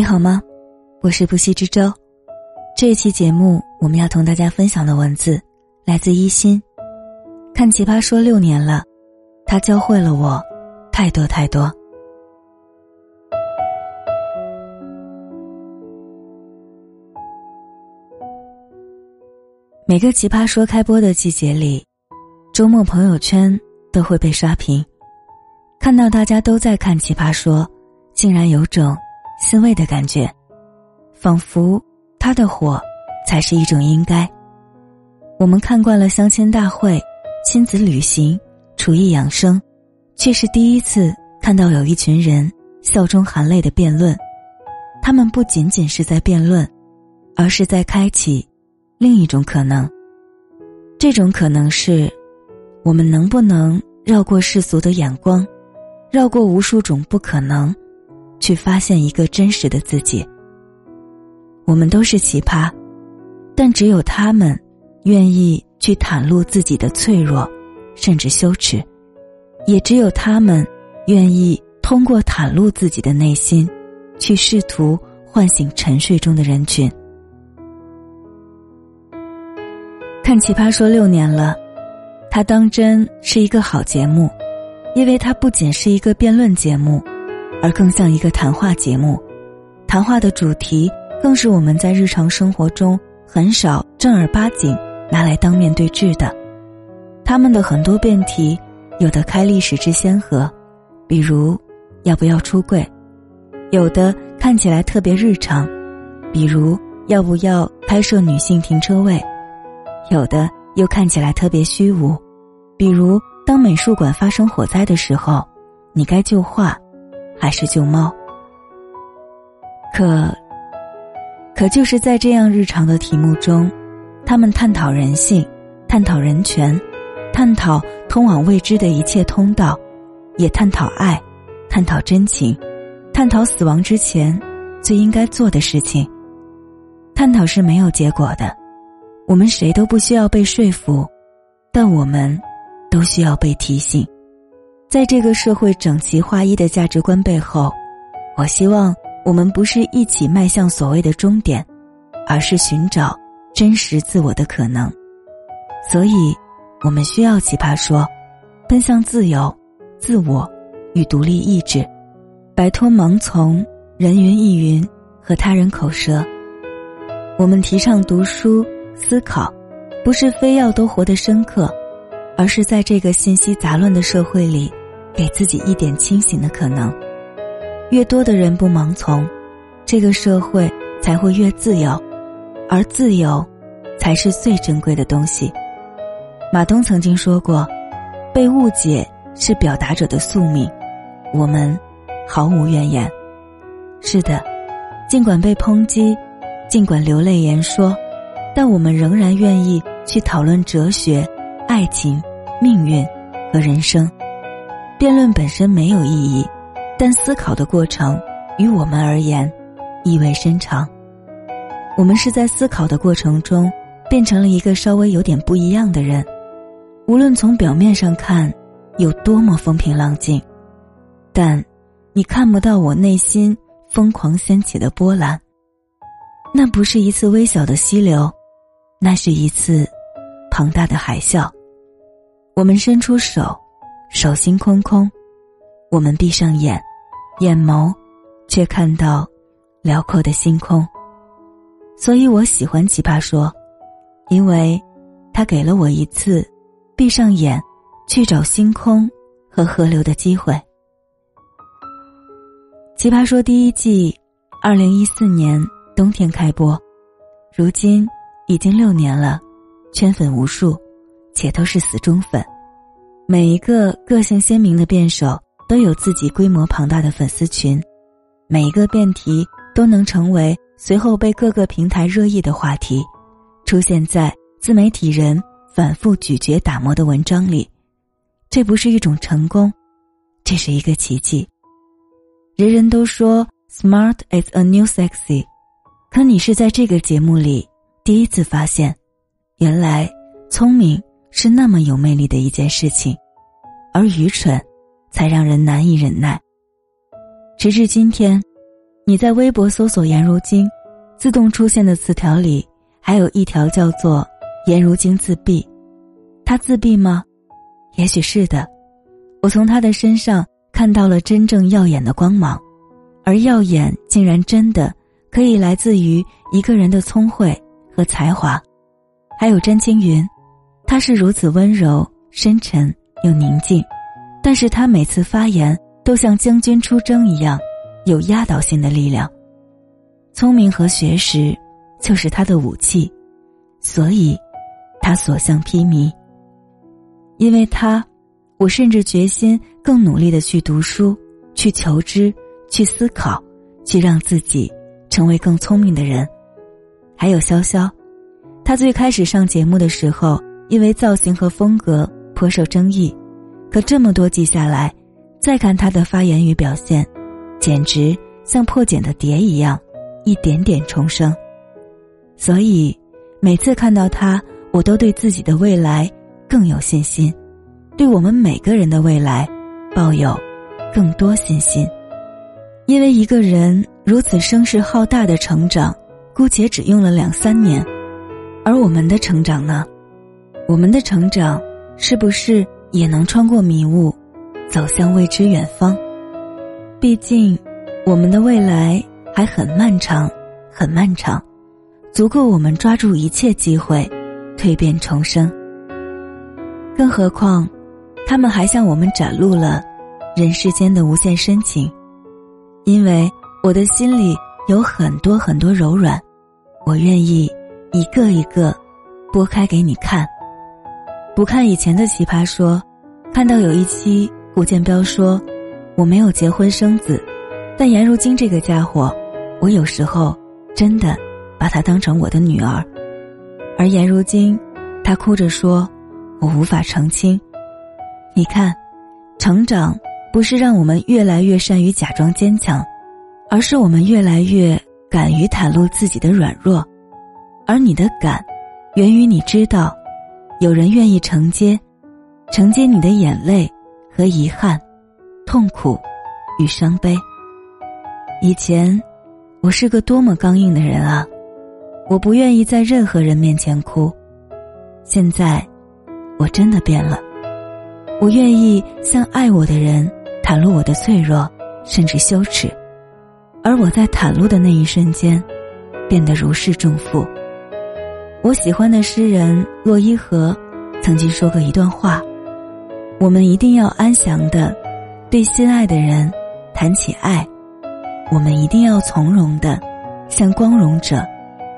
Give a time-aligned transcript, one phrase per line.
[0.00, 0.40] 你好吗？
[1.02, 1.92] 我是不息之舟。
[2.74, 5.38] 这一期节目，我们要同大家分享的文字
[5.84, 6.58] 来自一心。
[7.54, 8.82] 看《奇葩说》六年了，
[9.44, 10.42] 他教会了我
[10.90, 11.70] 太多太多。
[19.86, 21.84] 每个《奇葩说》开播的季节里，
[22.54, 23.60] 周末朋友圈
[23.92, 24.82] 都会被刷屏，
[25.78, 27.58] 看到大家都在看《奇葩说》，
[28.14, 28.96] 竟然有种。
[29.40, 30.30] 欣慰的感觉，
[31.14, 31.82] 仿佛
[32.18, 32.80] 他的火
[33.26, 34.28] 才是一种应该。
[35.38, 37.00] 我们看惯了相亲大会、
[37.44, 38.38] 亲子旅行、
[38.76, 39.60] 厨艺养生，
[40.14, 44.14] 却是第一次看到有一群人笑中含泪的辩论。
[45.02, 46.68] 他们不仅仅是在辩论，
[47.34, 48.46] 而是在开启
[48.98, 49.88] 另一种可能。
[50.98, 52.12] 这种可能是，
[52.84, 55.46] 我们能不能绕过世俗的眼光，
[56.10, 57.74] 绕过无数种不可能。
[58.40, 60.26] 去发现一个真实的自己。
[61.66, 62.68] 我们都是奇葩，
[63.54, 64.58] 但只有他们
[65.04, 67.48] 愿意去袒露自己的脆弱，
[67.94, 68.80] 甚至羞耻；
[69.66, 70.66] 也只有他们
[71.06, 73.68] 愿意通过袒露自己的内心，
[74.18, 76.90] 去试图唤醒沉睡中的人群。
[80.24, 81.54] 看《奇葩说》六年了，
[82.30, 84.28] 他当真是一个好节目，
[84.94, 87.02] 因为它不仅是一个辩论节目。
[87.62, 89.20] 而更像一个谈话节目，
[89.86, 90.90] 谈话的主题
[91.22, 94.76] 更是我们在日常生活中很少正儿八经
[95.10, 96.34] 拿来当面对质的。
[97.24, 98.58] 他们的很多辩题，
[98.98, 100.50] 有的开历史之先河，
[101.06, 101.56] 比如
[102.04, 102.82] 要不要出柜；
[103.70, 105.68] 有的看起来特别日常，
[106.32, 109.20] 比如要不要拍摄女性停车位；
[110.10, 112.16] 有的又看起来特别虚无，
[112.78, 115.46] 比如当美术馆发生火灾的时候，
[115.92, 116.76] 你该救画。
[117.40, 118.14] 还是救猫。
[119.92, 120.32] 可，
[121.56, 123.68] 可就是在这样日常的题目中，
[124.24, 125.44] 他们探讨人性，
[125.88, 126.78] 探讨人权，
[127.32, 129.76] 探讨通往未知的一切通道，
[130.36, 131.20] 也探讨爱，
[131.68, 132.56] 探讨真情，
[133.12, 134.40] 探讨死亡之前
[134.80, 136.08] 最应该做的事情。
[137.14, 138.56] 探讨是没有结果的，
[139.26, 141.06] 我们谁都不需要被说服，
[141.72, 142.40] 但我们
[142.90, 144.06] 都需要被提醒。
[144.90, 147.72] 在这个社会整齐划一的价值观背后，
[148.36, 148.92] 我希望
[149.24, 151.64] 我们不是一起迈向所谓的终点，
[152.26, 153.16] 而是寻找
[153.54, 154.92] 真实自我的可能。
[155.88, 156.34] 所以，
[156.82, 158.04] 我们需要奇葩说，
[158.68, 159.56] 奔向自由、
[159.96, 160.50] 自我
[160.92, 161.88] 与独立意志，
[162.56, 163.64] 摆脱盲从、
[163.96, 164.84] 人云亦云
[165.22, 166.26] 和他人口舌。
[167.38, 169.54] 我们提倡读书、思考，
[170.04, 171.72] 不是非要都活得深刻，
[172.36, 174.68] 而是在这个信息杂乱的社会里。
[175.14, 176.92] 给自己一点清醒的可能，
[177.90, 179.28] 越多的人不盲从，
[179.84, 180.70] 这个社会
[181.02, 182.00] 才会越自由，
[182.68, 183.44] 而自由，
[183.98, 185.52] 才是最珍贵的东西。
[186.52, 187.66] 马东曾经说过
[188.34, 190.68] ：“被误解是表达者的宿命，
[191.32, 191.78] 我们
[192.26, 193.10] 毫无怨言。”
[194.00, 194.42] 是的，
[195.08, 196.16] 尽管被抨击，
[196.68, 197.94] 尽管流泪言说，
[198.54, 201.26] 但我们仍然愿意去讨论哲学、
[201.68, 202.20] 爱情、
[202.60, 203.04] 命运
[203.52, 204.10] 和人生。
[205.00, 206.46] 辩论本身没有意义，
[206.98, 208.20] 但思考的过程
[208.58, 209.50] 于我们而言
[210.04, 210.86] 意味深长。
[211.96, 213.72] 我们是在思考的过程中
[214.10, 216.22] 变成了一个稍微有点不一样的人。
[217.06, 218.52] 无论从表面上看
[218.98, 220.38] 有多么风平浪静，
[221.32, 221.64] 但
[222.12, 223.56] 你看不到我内心
[223.88, 225.40] 疯狂掀起的波澜。
[226.52, 228.30] 那不是一次微小的溪流，
[229.00, 229.88] 那是一次
[230.50, 231.48] 庞大的海啸。
[232.54, 233.58] 我们伸出手。
[234.12, 235.08] 手心空空，
[235.88, 236.82] 我们闭上眼，
[237.38, 237.94] 眼眸
[238.48, 239.24] 却看到
[239.82, 240.86] 辽阔的星空。
[241.96, 243.46] 所以我喜欢《奇葩说》，
[244.28, 244.80] 因为
[245.32, 246.44] 它给了我一次
[246.96, 247.62] 闭上眼
[248.08, 249.08] 去找星空
[249.48, 250.52] 和河流的机会。
[252.96, 254.12] 《奇葩说》第一季，
[254.60, 255.64] 二零一四年
[255.94, 256.76] 冬天开播，
[257.56, 258.06] 如今
[258.48, 259.40] 已经六年了，
[259.92, 260.76] 圈粉无数，
[261.32, 262.44] 且都是死忠粉。
[263.30, 267.80] 每一个个性鲜明的辩手都有自己规模庞大的粉丝群，
[268.48, 273.00] 每一个辩题都能成为随后被各个平台热议的话题，
[273.64, 275.40] 出现在自媒体人
[275.72, 277.70] 反复咀嚼打磨的文章里。
[278.48, 279.72] 这不是一种成功，
[280.42, 281.46] 这是一个奇迹。
[282.56, 285.44] 人人都说 “smart is a new sexy”，
[286.10, 287.64] 可你是在这个节目里
[288.02, 288.92] 第一次发现，
[289.58, 290.10] 原来
[290.50, 291.00] 聪明。
[291.30, 293.16] 是那么有魅力的一件事情，
[293.92, 294.60] 而愚蠢，
[295.10, 296.40] 才让人难以忍耐。
[297.58, 298.42] 直至今天，
[299.06, 300.68] 你在微博搜索“颜如晶”，
[301.16, 302.66] 自动出现的词条里
[303.00, 304.26] 还有一条叫做
[304.66, 305.66] “颜如晶自闭”。
[306.44, 307.22] 他自闭吗？
[307.96, 308.66] 也许是的。
[309.42, 312.60] 我从他的身上看到了真正耀眼的光芒，
[313.24, 314.92] 而耀眼竟然真的
[315.30, 317.56] 可以来自于一个人的聪慧
[317.94, 318.60] 和才华。
[319.38, 320.26] 还有詹青云，
[320.90, 322.92] 他是如此温柔、深沉
[323.22, 323.80] 又宁静，
[324.42, 327.56] 但是他每次发言都像将军出征一样，
[328.06, 329.30] 有压倒性的力量。
[330.32, 331.56] 聪明和学识
[332.00, 333.08] 就是他的武器，
[333.78, 334.36] 所以，
[335.00, 336.10] 他所向披靡。
[337.38, 338.04] 因为他。
[338.58, 341.16] 我甚至决心更努力的去读书，
[341.54, 342.34] 去求知，
[342.68, 343.42] 去思考，
[343.86, 344.70] 去让自己
[345.08, 346.28] 成为更聪明的人。
[347.16, 347.88] 还有潇潇，
[348.62, 350.38] 他最开始上节目的时候，
[350.70, 353.14] 因为造型和风格颇受争议，
[353.70, 354.90] 可这么多季下来，
[355.40, 357.04] 再看他的发言与表现，
[357.58, 359.78] 简直像破茧的蝶一样，
[360.24, 361.34] 一点点重生。
[362.36, 362.96] 所以，
[363.40, 364.40] 每次看到他，
[364.72, 366.08] 我都对自己的未来
[366.48, 367.34] 更有信心。
[367.96, 369.46] 对我们每个人的未来，
[369.94, 370.38] 抱有
[370.94, 371.86] 更多信心，
[372.86, 375.92] 因为一个人如此声势浩大的成长，
[376.32, 377.84] 姑且只用了两三年，
[378.64, 379.84] 而我们的成长呢？
[380.70, 381.60] 我们的成长
[381.96, 384.14] 是不是也能穿过迷雾，
[384.70, 385.98] 走向未知远方？
[387.00, 387.58] 毕竟，
[388.06, 389.02] 我们的未来
[389.34, 390.30] 还很漫长，
[390.70, 391.42] 很漫长，
[392.12, 394.08] 足够我们抓住一切机会，
[394.56, 395.50] 蜕变重生。
[396.96, 397.68] 更何况。
[398.28, 399.82] 他们还向我们展露了
[400.36, 401.90] 人世间的无限深情，
[402.84, 403.28] 因为
[403.64, 404.36] 我的心里
[404.68, 406.16] 有很多很多柔软，
[406.86, 407.50] 我愿意
[407.90, 408.72] 一个一个
[409.32, 410.24] 拨开给你看。
[411.40, 412.82] 不看以前的奇葩说，
[413.32, 415.40] 看到有一期胡建彪说
[415.96, 417.18] ：“我没有结婚生子，
[417.78, 419.10] 但颜如晶这个家伙，
[419.58, 420.38] 我有时候
[420.76, 421.16] 真的
[421.58, 422.84] 把她当成我的女儿。”
[423.78, 424.60] 而颜如晶，
[425.02, 425.88] 她哭着说
[426.42, 427.40] ：“我无法澄清。”
[428.36, 428.76] 你看，
[429.38, 429.98] 成长
[430.34, 432.84] 不是让我们越来越善于假装坚强，
[433.48, 434.78] 而是我们越来越
[435.10, 436.86] 敢于袒露自己的软弱。
[437.66, 438.44] 而你的敢，
[438.94, 439.96] 源于你知道，
[440.60, 441.80] 有人愿意承接，
[442.52, 443.66] 承接你的眼泪
[444.14, 444.78] 和遗憾、
[445.46, 445.98] 痛苦
[446.58, 447.16] 与伤悲。
[448.42, 449.02] 以前，
[449.62, 451.24] 我是个多么刚硬的人啊！
[452.10, 454.12] 我不愿意在任何人面前哭。
[455.02, 455.66] 现在，
[456.38, 457.18] 我真的变了。
[458.20, 460.06] 我愿意向爱我的人
[460.42, 461.50] 袒露我的脆弱，
[461.84, 462.70] 甚至羞耻，
[463.64, 465.42] 而我在袒露的那一瞬间，
[466.06, 467.26] 变得如释重负。
[468.42, 470.56] 我喜欢的诗人洛伊河
[471.02, 472.22] 曾经说过一段话：
[473.18, 474.74] 我们一定要安详的
[475.30, 476.32] 对心爱的人
[476.72, 477.46] 谈起爱，
[478.32, 479.78] 我们一定要从容的
[480.30, 481.22] 向光荣者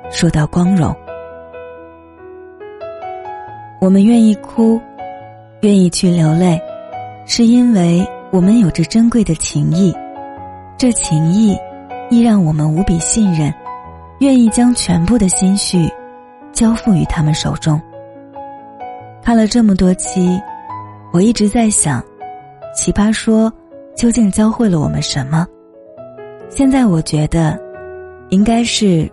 [0.08, 0.94] 说到光荣。
[3.80, 4.80] 我们愿意哭。
[5.62, 6.60] 愿意去流泪，
[7.24, 9.94] 是因为我们有着珍贵的情谊，
[10.76, 11.56] 这情谊
[12.10, 13.54] 亦让我们无比信任，
[14.18, 15.88] 愿意将全部的心绪
[16.52, 17.80] 交付于他们手中。
[19.22, 20.40] 看了这么多期，
[21.12, 22.00] 我一直在想，
[22.74, 23.50] 《奇葩说》
[23.96, 25.46] 究竟教会了我们什么？
[26.50, 27.58] 现在我觉得，
[28.30, 29.10] 应该是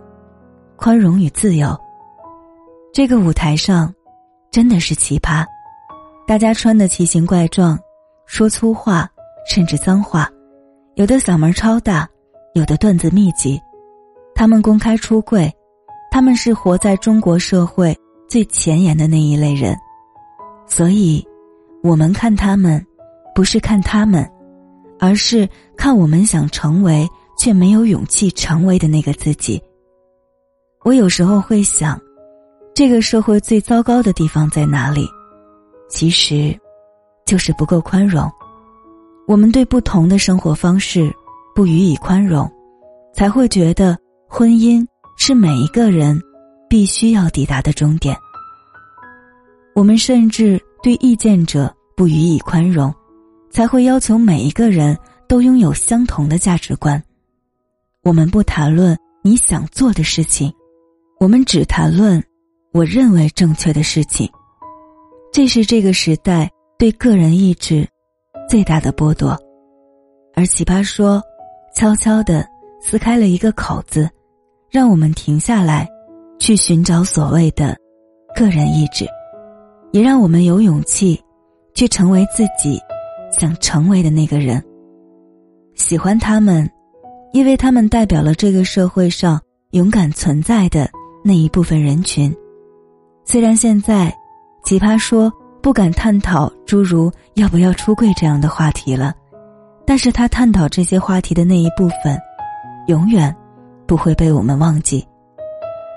[0.76, 1.78] 宽容与自由。
[2.92, 3.94] 这个舞台上，
[4.50, 5.44] 真的是奇葩。
[6.26, 7.78] 大家穿的奇形怪状，
[8.26, 9.08] 说粗话，
[9.48, 10.28] 甚至脏话，
[10.94, 12.08] 有的嗓门超大，
[12.54, 13.60] 有的段子密集。
[14.34, 15.52] 他们公开出柜，
[16.10, 17.96] 他们是活在中国社会
[18.28, 19.76] 最前沿的那一类人。
[20.66, 21.24] 所以，
[21.82, 22.84] 我们看他们，
[23.34, 24.28] 不是看他们，
[24.98, 29.60] 而是看我们想成为却没有勇气成为的那个自己。
[30.84, 32.00] 我有时候会想，
[32.74, 35.08] 这个社会最糟糕的地方在哪里？
[35.88, 36.56] 其实，
[37.26, 38.30] 就是不够宽容。
[39.26, 41.12] 我们对不同的生活方式
[41.54, 42.50] 不予以宽容，
[43.12, 43.96] 才会觉得
[44.28, 44.86] 婚姻
[45.22, 46.18] 是每一个人
[46.66, 48.16] 必须要抵达的终点。
[49.74, 52.92] 我们甚至对意见者不予以宽容，
[53.50, 54.96] 才会要求每一个人
[55.28, 57.00] 都拥有相同的价值观。
[58.02, 60.50] 我们不谈论你想做的事情，
[61.20, 62.20] 我们只谈论
[62.72, 64.26] 我认为正确的事情。
[65.30, 67.86] 这是这个时代对个人意志
[68.48, 69.38] 最大的剥夺，
[70.34, 71.22] 而奇葩说
[71.76, 72.48] 悄悄的
[72.80, 74.08] 撕开了一个口子，
[74.70, 75.88] 让我们停下来，
[76.38, 77.76] 去寻找所谓的
[78.36, 79.04] 个人意志，
[79.90, 81.20] 也让我们有勇气
[81.74, 82.80] 去成为自己
[83.36, 84.62] 想成为的那个人。
[85.74, 86.70] 喜欢他们，
[87.32, 89.40] 因为他们代表了这个社会上
[89.72, 90.88] 勇敢存在的
[91.24, 92.32] 那一部分人群。
[93.24, 94.14] 虽然现在，
[94.64, 99.12] 奇葩说不敢探讨诸如要不要出柜这样的话题了，
[99.84, 102.16] 但是他探讨这些话题的那一部分，
[102.86, 103.34] 永远
[103.90, 105.04] 不会被我们忘记。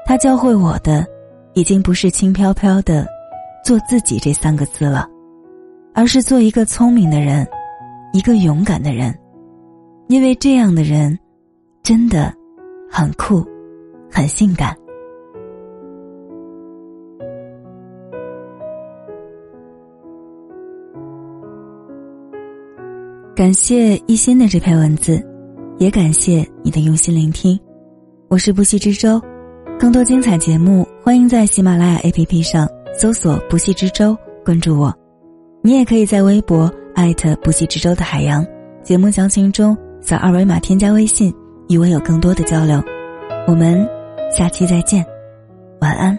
[0.04, 1.06] 他教会我的，
[1.54, 3.06] 已经不是轻飘飘的
[3.64, 5.08] “做自己”这三个字了，
[5.94, 7.48] 而是做一个聪明的人，
[8.12, 9.16] 一个勇敢的人，
[10.08, 11.16] 因为这样的人。
[11.84, 12.34] 真的，
[12.90, 13.46] 很酷，
[14.10, 14.76] 很性感。
[23.36, 25.24] 感谢一心的这篇文字，
[25.78, 27.60] 也感谢你的用心聆听。
[28.34, 29.22] 我是不息之舟，
[29.80, 34.92] 更多精彩节目，欢迎在喜马拉雅 APP 上搜索“不息之舟”，关注我。
[35.62, 38.44] 你也可以在微博艾特“不息之舟”的海洋
[38.82, 41.32] 节目详情中扫二维码添加微信。
[41.70, 42.84] 与我有更多的交流，
[43.46, 43.88] 我们
[44.36, 45.06] 下期再见，
[45.80, 46.18] 晚安。